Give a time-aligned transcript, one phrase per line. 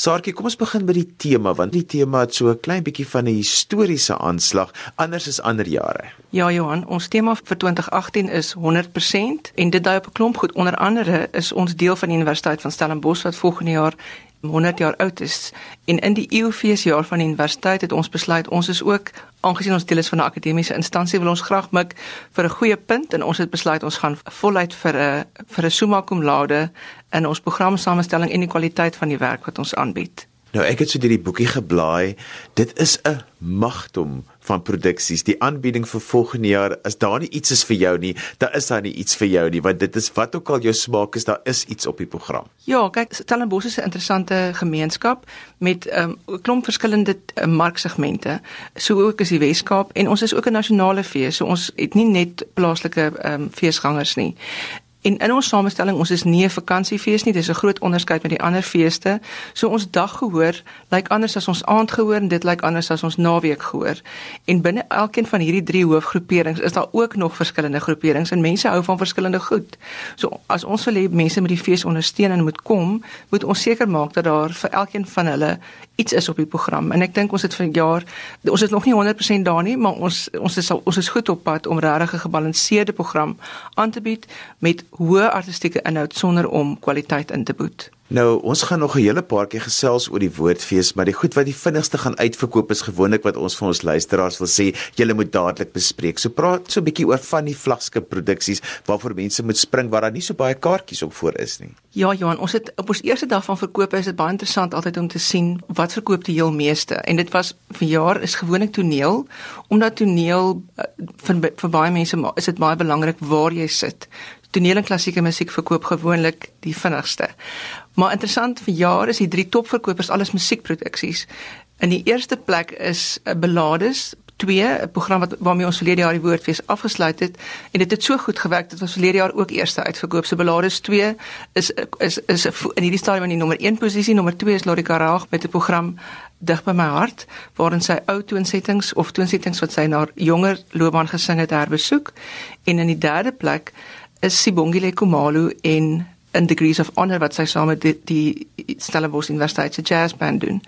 [0.00, 3.04] Saartjie, kom ons begin by die tema want die tema het so 'n klein bietjie
[3.06, 6.04] van 'n historiese aanslag anders as ander jare.
[6.30, 10.52] Ja Johan, ons tema vir 2018 is 100% en dit dui op 'n klomp goed.
[10.52, 13.94] Onder andere is ons deel van die Universiteit van Stellenbosch wat volgende jaar
[14.40, 15.52] 100 jaar oud is
[15.84, 19.10] en in die eeufeesjaar van die universiteit het ons besluit ons is ook
[19.40, 21.94] aangesien ons deel is van 'n akademiese instansie wil ons graag mik
[22.32, 25.70] vir 'n goeie punt en ons het besluit ons gaan voluit vir 'n vir 'n
[25.70, 26.70] summa cum laude
[27.12, 30.26] in ons programsamestelling en die kwaliteit van die werk wat ons aanbied.
[30.52, 32.16] Nou ek het so deur die boekie geblaai.
[32.54, 35.24] Dit is 'n magdom van produksies.
[35.26, 38.70] Die aanbieding vir volgende jaar, as daar nie iets is vir jou nie, dan is
[38.70, 41.26] daar nie iets vir jou nie, want dit is wat ook al jou smaak is,
[41.28, 42.48] daar is iets op die program.
[42.68, 45.26] Ja, kyk, Stellenbosch is 'n interessante gemeenskap
[45.58, 48.40] met 'n um, klomp verskillende uh, marksegmente.
[48.74, 51.36] So ook is die Weskaap en ons is ook 'n nasionale fees.
[51.36, 54.34] So ons het nie net plaaslike um, feesgangers nie.
[55.00, 58.30] En in ons samestelling, ons is nie 'n vakansiefees nie, dis 'n groot onderskeid met
[58.30, 59.20] die ander feeste.
[59.52, 64.00] So ons daggehoor lyk anders as ons aandgehoor en dit lyk anders as ons naweekgehoor.
[64.44, 68.68] En binne elkeen van hierdie drie hoofgroeperings is daar ook nog verskillende groeperings en mense
[68.68, 69.78] hou van verskillende goed.
[70.14, 73.60] So as ons wil hê mense moet die fees ondersteun en moet kom, moet ons
[73.60, 75.58] seker maak dat daar vir elkeen van hulle
[76.00, 76.90] iets is op die program.
[76.94, 78.06] En ek dink ons het vir jaar
[78.48, 81.44] ons is nog nie 100% daar nie, maar ons ons is ons is goed op
[81.44, 83.36] pad om regtig 'n gebalanseerde program
[83.74, 84.26] aan te bied
[84.58, 87.90] met hoë artistieke inhoud sonder om kwaliteit in te boet.
[88.10, 91.34] Nou, ons gaan nog 'n hele paar keer gesels oor die woordfees, maar die goed
[91.34, 95.14] wat die vinnigste gaan uitverkoop is gewoonlik wat ons vir ons luisteraars wil sê, julle
[95.14, 96.18] moet dadelik bespreek.
[96.18, 100.00] So praat so 'n bietjie oor van die vlaggenskap produksies waarvoor mense moet spring waar
[100.00, 101.74] daar nie so baie kaartjies op voor is nie.
[101.90, 104.96] Ja, Johan, ons het op ons eerste dag van verkoop is dit baie interessant altyd
[104.96, 106.94] om te sien wat verkoop die heel meeste.
[106.94, 109.26] En dit was vir jaar is gewoonlik toneel,
[109.68, 110.84] omdat toneel eh,
[111.16, 114.08] vir, vir baie mense is dit baie belangrik waar jy sit
[114.50, 117.28] toneel en klassieke musiek verkoop gewoonlik die vinnigste.
[117.94, 121.26] Maar interessant vir jare is die drie topverkopers alles musiekproduksies.
[121.78, 126.12] In die eerste plek is 'n Belades 2, 'n program wat waarmee ons verlede jaar
[126.12, 127.38] die woordfees afgesluit het
[127.70, 130.24] en dit het so goed gewerk dat ons verlede jaar ook eerste uitverkoop.
[130.24, 131.16] So Belades 2
[131.52, 134.82] is is is in hierdie stadium in die nommer 1 posisie, nommer 2 is Lori
[134.82, 135.96] Karag met 'n program
[136.38, 141.08] dig by my hart waarin sy ou toonsettings of toonsettings wat sy na jonger loopbaan
[141.08, 142.12] gesing het herbesoek
[142.64, 143.72] en in die derde plek
[144.20, 149.30] is Sibongile Kumalo en in Degrees of Honor wat sy saam met die, die Stellenbosch
[149.30, 150.62] Universiteit se jazzband doen.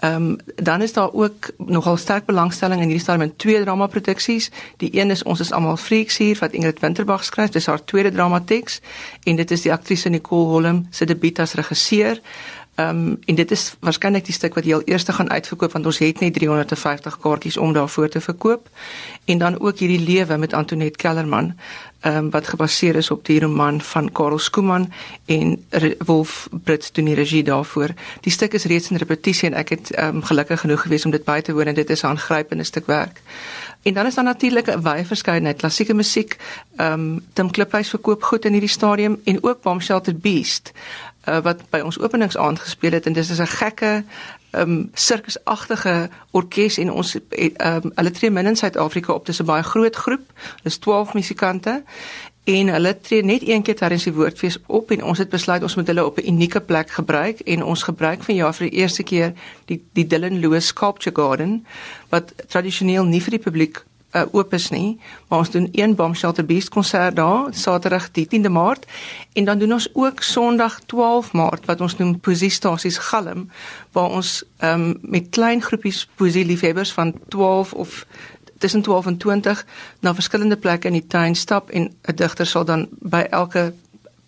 [0.00, 3.86] Ehm um, dan is daar ook nogal sterk belangstelling in hierdie stadium in twee drama
[3.86, 4.50] produksies.
[4.76, 8.12] Die een is ons is almal freaks hier wat Ingrid Winterbag skryf, dis haar tweede
[8.12, 8.80] dramatieks
[9.22, 12.20] en dit is die aktrise Nicole Holm se debuut as regisseur.
[12.80, 15.98] Ehm um, en dit is waarskynlik die stuk wat heel eerste gaan uitverkoop want ons
[15.98, 18.68] het net 350 kaartjies om daarvoor te verkoop.
[19.24, 21.56] En dan ook hierdie lewe met Antoinette Kellerman
[22.00, 24.92] ehm um, wat gebaseer is op die roman van Karel Skooman
[25.26, 25.64] en
[26.04, 27.88] Wolf Brits doen die regie daarvoor.
[28.20, 31.10] Die stuk is reeds in repetisie en ek het ehm um, gelukkig genoeg gewees om
[31.10, 33.20] dit by te woon en dit is 'n aangrypende stuk werk.
[33.82, 36.36] En dan is daar natuurlik 'n wye verskeidenheid klassieke musiek.
[36.76, 40.72] Ehm um, Tim Kliphuis verkoop goed in hierdie stadium en ook Bomb Shelter Beast
[41.28, 44.04] uh, wat by ons openingsaand gespeel het en dis is 'n gekke
[44.50, 49.26] um sirkusagtige orkes en ons um hulle tree min in Suid-Afrika op.
[49.26, 50.32] Dis 'n baie groot groep.
[50.62, 51.82] Dis 12 musikante
[52.44, 55.74] en hulle tree net een keer tydens die woordfees op en ons het besluit ons
[55.76, 59.32] moet hulle op 'n unieke plek gebruik en ons gebruik vanjaar vir die eerste keer
[59.64, 61.66] die die Dylan Lewis Sculpture Garden
[62.08, 64.98] wat tradisioneel nie vir die publiek uh, oop is nie,
[65.28, 68.86] maar ons doen een Bomb Shelter Beast konsert daar Saterdag die 10de Maart.
[69.32, 73.50] En dan doen ons ook Sondag 12 Maart wat ons noem Poesiestasies Galm
[73.92, 78.06] waar ons um, met klein groepies poesie liefhebbers van 12 of
[78.58, 79.66] tussen 12 en 20
[80.00, 83.72] na verskillende plekke in die tuin stap en 'n digter sal dan by elke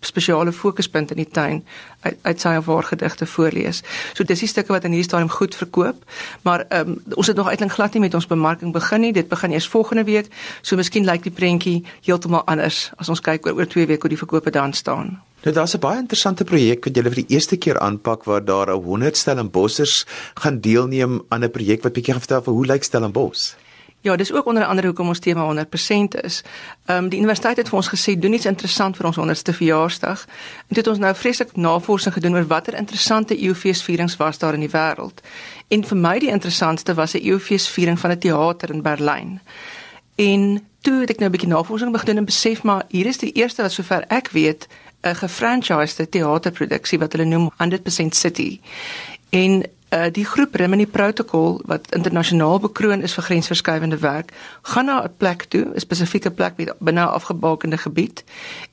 [0.05, 1.63] spesiale fokuspunt in die tuin
[2.01, 3.81] uit, uit sy of haar gedigte voorlees.
[4.13, 6.03] So dis die stukke wat in hierdie stadium goed verkoop,
[6.41, 9.13] maar um, ons het nog eintlik glad nie met ons bemarking begin nie.
[9.13, 10.31] Dit begin eers volgende week.
[10.61, 14.15] So miskien lyk die prentjie heeltemal anders as ons kyk oor, oor 2 weke hoe
[14.15, 15.19] die verkope dan staan.
[15.43, 18.69] Nou daar's 'n baie interessante projek wat julle vir die eerste keer aanpak waar daar
[18.69, 23.55] 'n 100 Stellenbossers gaan deelneem aan 'n projek wat bietjie vertel van hoe lyk Stellenbosch?
[24.03, 26.43] Ja, dis ook onder andere hoekom ons tema 100% is.
[26.85, 30.25] Ehm um, die universiteit het vir ons gesê doen iets interessant vir ons 100ste verjaarsdag.
[30.67, 34.59] En dit het ons nou vreeslik navorsing gedoen oor watter interessante EUFeesvierings was daar in
[34.59, 35.23] die wêreld.
[35.67, 39.39] En vir my die interessantste was 'n EUFeesviering van 'n teater in Berlyn.
[40.15, 43.31] En toe het ek nou 'n bietjie navorsing begin en besef maar hier is die
[43.31, 44.67] eerste wat sover ek weet
[45.01, 48.59] 'n gefranchisede teaterproduksie wat hulle noem 100% City.
[49.29, 55.03] En uh, die groep Rimini Protocol wat internasionaal bekroon is vir grensverskuivende werk, gaan na
[55.03, 58.23] 'n plek toe, 'n spesifieke plek binne 'n afgebakende gebied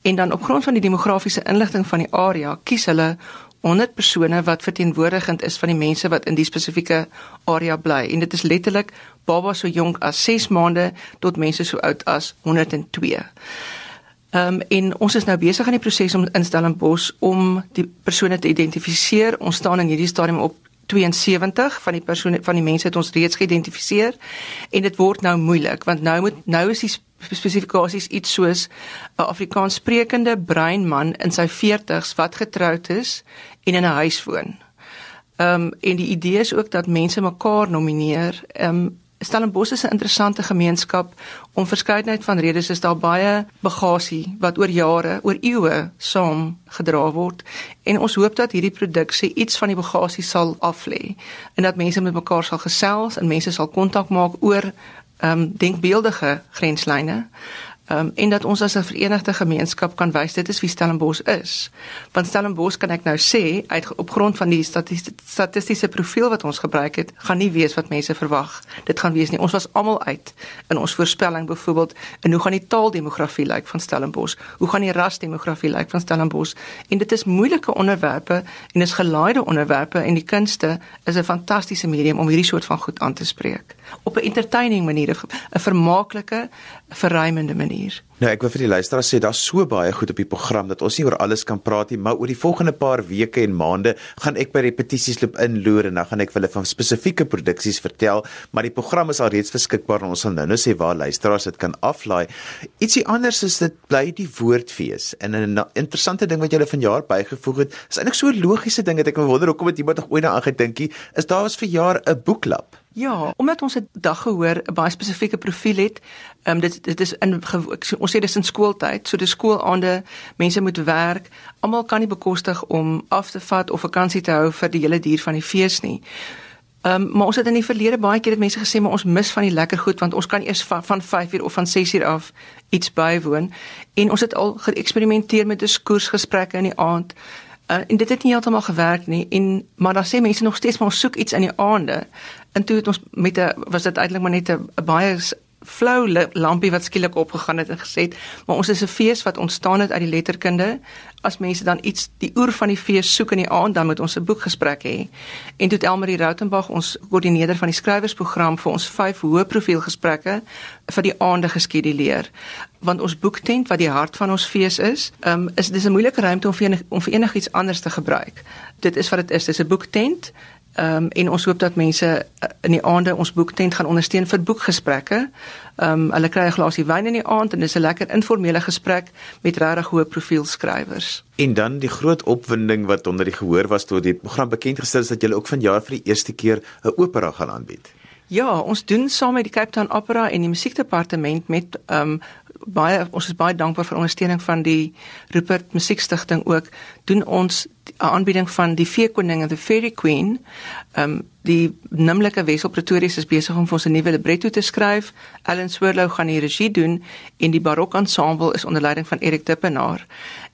[0.03, 3.17] en dan op grond van die demografiese inligting van die area kies hulle
[3.61, 7.09] 100 persone wat verteenwoordigend is van die mense wat in die spesifieke
[7.45, 8.93] area bly en dit is letterlik
[9.25, 13.25] babas so jonk as 6 maande tot mense so oud as 102.
[14.31, 17.93] Ehm um, en ons is nou besig aan die proses om in Stellenbosch om die
[18.03, 19.39] persone te identifiseer.
[19.39, 23.13] Ons staan in hierdie stadium op 72 van die persone van die mense het ons
[23.15, 24.17] reeds geïdentifiseer
[24.71, 26.93] en dit word nou moeilik want nou moet nou is die
[27.29, 28.69] spesifikasies iets soos
[29.19, 33.23] 'n Afrikaans sprekende bruin man in sy 40's wat getroud is
[33.65, 34.57] en in 'n huis woon.
[35.37, 38.43] Ehm um, en die idee is ook dat mense mekaar nomineer.
[38.47, 41.15] Ehm um, Stellenbosch is 'n interessante gemeenskap.
[41.53, 47.13] Om verskeidenheid van redes is daar baie bagasie wat oor jare, oor eeue saam gedra
[47.13, 47.43] word.
[47.83, 51.15] En ons hoop dat hierdie produksie iets van die bagasie sal aflê
[51.55, 54.73] en dat mense met mekaar sal gesels en mense sal kontak maak oor
[55.17, 57.29] ehm um, denkbeeldige grenslyne
[57.91, 61.71] um, en dat ons as 'n verenigde gemeenskap kan wys dit is wie Stellenbosch is.
[62.13, 64.63] Want Stellenbosch kan ek nou sê uit op grond van die
[65.25, 68.63] statistiese profiel wat ons gebruik het, gaan nie wees wat mense verwag.
[68.85, 69.41] Dit gaan wees nie.
[69.41, 70.35] Ons was almal uit
[70.69, 74.37] in ons voorspelling byvoorbeeld en hoe gaan die taaldemografie lyk van Stellenbosch?
[74.59, 76.55] Hoe gaan die rasdemografie lyk van Stellenbosch?
[76.89, 78.43] En dit is moeilike onderwerpe
[78.73, 82.79] en is gelaaide onderwerpe en die kunste is 'n fantastiese medium om hierdie soort van
[82.79, 85.21] goed aan te spreek op 'n entertaining manier,
[85.51, 86.49] 'n vermaaklike,
[86.89, 87.79] verruimende manier.
[87.81, 88.10] here.
[88.21, 90.83] Nou ek wil vir die luisteraars sê daar's so baie goed op die program dat
[90.85, 93.95] ons nie oor alles kan praat nie, maar oor die volgende paar weke en maande
[94.21, 98.21] gaan ek by repetisies loop inloer en dan gaan ek hulle van spesifieke produksies vertel,
[98.53, 101.73] maar die program is alreeds beskikbaar en ons sal nou-nou sê waar luisteraars dit kan
[101.81, 102.27] aflaai.
[102.85, 105.15] Ietsie anders is dit bly die woordfees.
[105.25, 108.85] En 'n interessante ding wat jy hulle vanjaar bygevoeg het, is eintlik so 'n logiese
[108.85, 111.57] ding dat ek wonder hoekom het iemand nog ooit daaraan gedink nie, is daar was
[111.57, 112.77] vir jaar 'n boeklap.
[112.93, 116.01] Ja, omdat ons 'n dag gehoor 'n baie spesifieke profiel het.
[116.43, 117.43] Ehm um, dit dit is in
[117.99, 120.03] ons sê dis in skooltyd, so dis skoolaande,
[120.37, 121.31] mense moet werk.
[121.61, 125.01] Almal kan nie bekostig om af te vat of vakansie te hou vir die hele
[125.01, 126.01] duur van die fees nie.
[126.83, 129.05] Ehm um, maar ons het in die verlede baie keer dit mense gesê maar ons
[129.05, 131.67] mis van die lekker goed want ons kan eers van, van 5 uur of van
[131.67, 132.33] 6 uur af
[132.69, 133.53] iets bywoon
[133.95, 137.13] en ons het al geëksperimenteer met diskoersgesprekke in die aand.
[137.71, 140.79] Uh, en dit het nie heeltemal gewerk nie en maar dan sê mense nog steeds
[140.79, 142.07] maar ons soek iets in die aande.
[142.53, 145.19] En toe het ons met 'n was dit eintlik maar net 'n baie
[145.67, 148.17] flou lampie wat skielik opgegaan het en gesê het,
[148.47, 150.81] maar ons is 'n fees wat ontstaan het uit die letterkunde.
[151.21, 154.01] As mense dan iets die oer van die fees soek in die aand, dan moet
[154.01, 155.09] ons 'n boekgesprek hê.
[155.57, 159.81] En toe het Elmarie Rautenbach, ons koördineerder van die skrywersprogram vir ons vyf hoë profiel
[159.81, 160.43] gesprekke
[160.87, 162.31] vir die aande geskeduleer.
[162.79, 166.21] Want ons boektent wat die hart van ons fees is, um, is dis 'n moeilike
[166.21, 168.43] ruimte om vir enig, om vir enigiets anders te gebruik.
[168.79, 170.33] Dit is wat dit is, dis 'n boektent
[170.75, 174.27] Ehm um, en ons hoop dat mense uh, in die aande ons boektent gaan ondersteun
[174.27, 175.19] vir boekgesprekke.
[175.77, 178.61] Ehm um, hulle kry 'n glasie wyn in die aand en dis 'n lekker informele
[178.61, 179.11] gesprek
[179.43, 181.25] met regtig hoë profiel skrywers.
[181.37, 185.01] En dan die groot opwinding wat onder die gehoor was toe die program bekend gestel
[185.01, 187.91] is dat julle ook vanjaar vir die eerste keer 'n opera gaan aanbied.
[188.27, 192.21] Ja, ons doen saam met die Cape Town Opera en die musiekdepartement met ehm um,
[192.67, 194.93] baie ons is baie dankbaar vir ondersteuning van die
[195.35, 196.69] Rupert Musiekstigting ook
[197.11, 197.67] doen ons
[197.99, 200.45] 'n aanbieding van die Feekoning en the Fairy Queen.
[200.93, 204.61] Ehm um, die nimmerlike Wessel Pretorius is besig om vir ons 'n nuwe libretto te
[204.61, 205.13] skryf.
[205.43, 207.03] Ellen Swirlow gaan die regie doen
[207.37, 210.07] en die Barok Ensemble is onder leiding van Erik Dippenaar.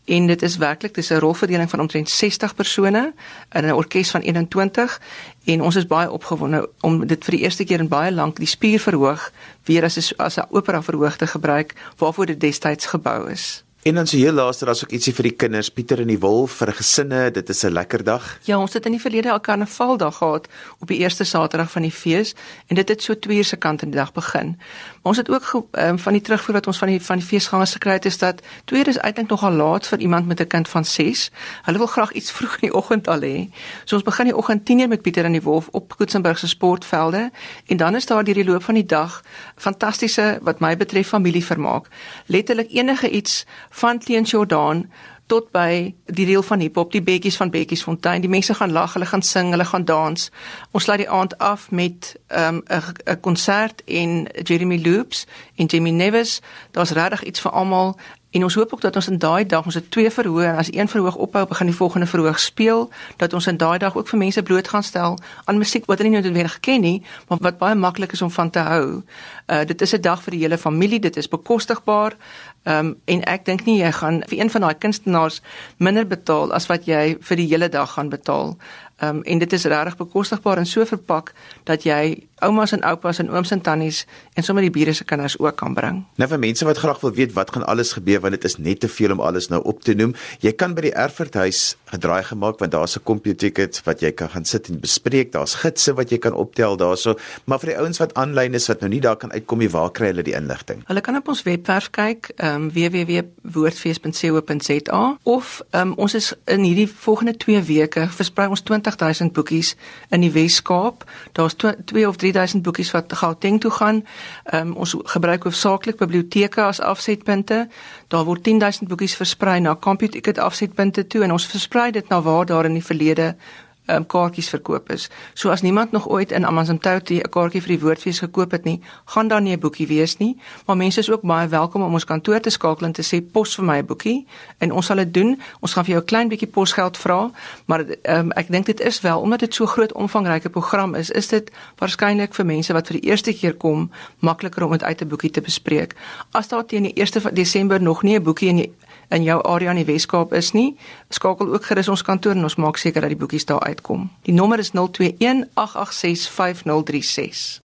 [0.05, 3.13] En dit is werklik dis 'n rolverdeling van omtrent 60 persone
[3.53, 5.01] in 'n orkes van 21
[5.45, 8.47] en ons is baie opgewonde om dit vir die eerste keer in baie lank die
[8.47, 9.33] spier verhoog
[9.65, 13.65] weer as 'n as 'n opera verhoog te gebruik waarvoor dit destyds gebou is.
[13.87, 16.57] En dan so heel laaste, daar's ook ietsie vir die kinders, Pieter en die Wolf
[16.59, 17.31] vir gesinne.
[17.31, 18.39] Dit is 'n lekker dag.
[18.43, 21.91] Ja, ons het in die verlede al karnavaldag gehad op die eerste Saterdag van die
[21.91, 22.35] fees
[22.67, 24.57] en dit het so 2 uur se kant in die dag begin.
[24.57, 27.73] Maar ons het ook um, van die terugvoer wat ons van die van die feesgangers
[27.73, 30.69] gekry het is dat 2 uur is eintlik nogal laat vir iemand met 'n kind
[30.69, 31.31] van 6.
[31.63, 33.51] Hulle wil graag iets vroeg in die oggend al hê.
[33.85, 36.49] So ons begin die oggend 10 uur met Pieter en die Wolf op Koetsenburg se
[36.49, 37.31] sportvelde
[37.67, 39.23] en dan is daar deur die loop van die dag
[39.57, 41.87] fantastiese wat my betref familievermaak.
[42.27, 43.45] Letterlik enige iets
[43.77, 44.87] van Klein Jordan
[45.27, 48.23] tot by die reel van hiphop, die bekkies van Bekkiesfontein.
[48.23, 50.29] Die mense gaan lag, hulle gaan sing, hulle gaan dans.
[50.71, 52.63] Ons sluit die aand af met 'n um,
[53.05, 56.41] 'n konsert in Jeremy Loops en Jimmy Nevis.
[56.71, 57.97] Daar's regtig iets vir almal.
[58.37, 60.73] En ons hoop ook dat ons in daai dag ons het twee verhoog en as
[60.73, 64.19] een verhoog ophou begin die volgende verhoog speel dat ons in daai dag ook vir
[64.19, 67.75] mense bloot gaan stel aan musiek wat hulle nie noodwendig ken nie maar wat baie
[67.75, 68.85] maklik is om van te hou.
[69.47, 72.17] Uh dit is 'n dag vir die hele familie, dit is bekostigbaar.
[72.63, 75.41] Ehm um, en ek dink nie jy gaan vir een van daai kunstenaars
[75.77, 78.57] minder betaal as wat jy vir die hele dag gaan betaal.
[78.97, 81.35] Um, en dit is regtig bekostigbaar en so verpak
[81.69, 85.39] dat jy oumas en oupas en ooms en tannies en sommer die bure se kinders
[85.39, 86.05] ook kan bring.
[86.17, 88.81] Nou vir mense wat graag wil weet wat gaan alles gebeur want dit is net
[88.81, 90.15] te veel om alles nou op te noem.
[90.41, 94.45] Jy kan by die Erfurthuis gedraai gemaak want daar's 'n komputerticket wat jy kan gaan
[94.45, 95.33] sit en bespreek.
[95.33, 97.15] Daar's gidse wat jy kan optel daarso.
[97.45, 99.91] Maar vir die ouens wat aanlyn is wat nou nie daar kan uitkom nie, waar
[99.91, 100.83] kry hulle die inligting?
[100.87, 107.37] Hulle kan op ons webwerf kyk, um, www.woordfees.co.za of um, ons is in hierdie volgende
[107.37, 109.75] 2 weke versprei ons 20000 boekies
[110.11, 111.05] in die Wes-Kaap.
[111.33, 114.05] Daar's 2 of 3 3000 boekies wat Gauteng toe gaan.
[114.45, 117.69] Ehm um, ons gebruik hoofsaaklik biblioteke as afsetpunte.
[118.09, 122.47] Daar word 10000 boekies versprei na CompuTicket afsetpunte toe en ons versprei dit na waar
[122.47, 123.37] daar in die verlede
[123.87, 125.11] um, kaartjies verkoop is.
[125.35, 128.81] So as niemand nog ooit in Amanzimtouti 'n kaartjie vir die woordfees gekoop het nie,
[129.05, 132.05] gaan daar nie 'n boekie wees nie, maar mense is ook baie welkom om ons
[132.05, 134.27] kantoor te skakel en te sê pos vir my 'n boekie
[134.59, 135.41] en ons sal dit doen.
[135.61, 137.31] Ons gaan vir jou 'n klein bietjie posgeld vra,
[137.67, 141.29] maar um, ek dink dit is wel omdat dit so groot omvangryke program is, is
[141.29, 145.09] dit waarskynlik vir mense wat vir die eerste keer kom makliker om dit uit 'n
[145.09, 145.95] boekie te bespreek.
[146.31, 148.73] As daar teen die 1 Desember nog nie 'n boekie in die
[149.09, 150.75] in jou area in die Weskaap is nie,
[151.15, 154.11] skakel ook gerus ons kantoor en ons maak seker dat die boekies daar uitkom.
[154.23, 157.61] Die nommer is 021 886 5036.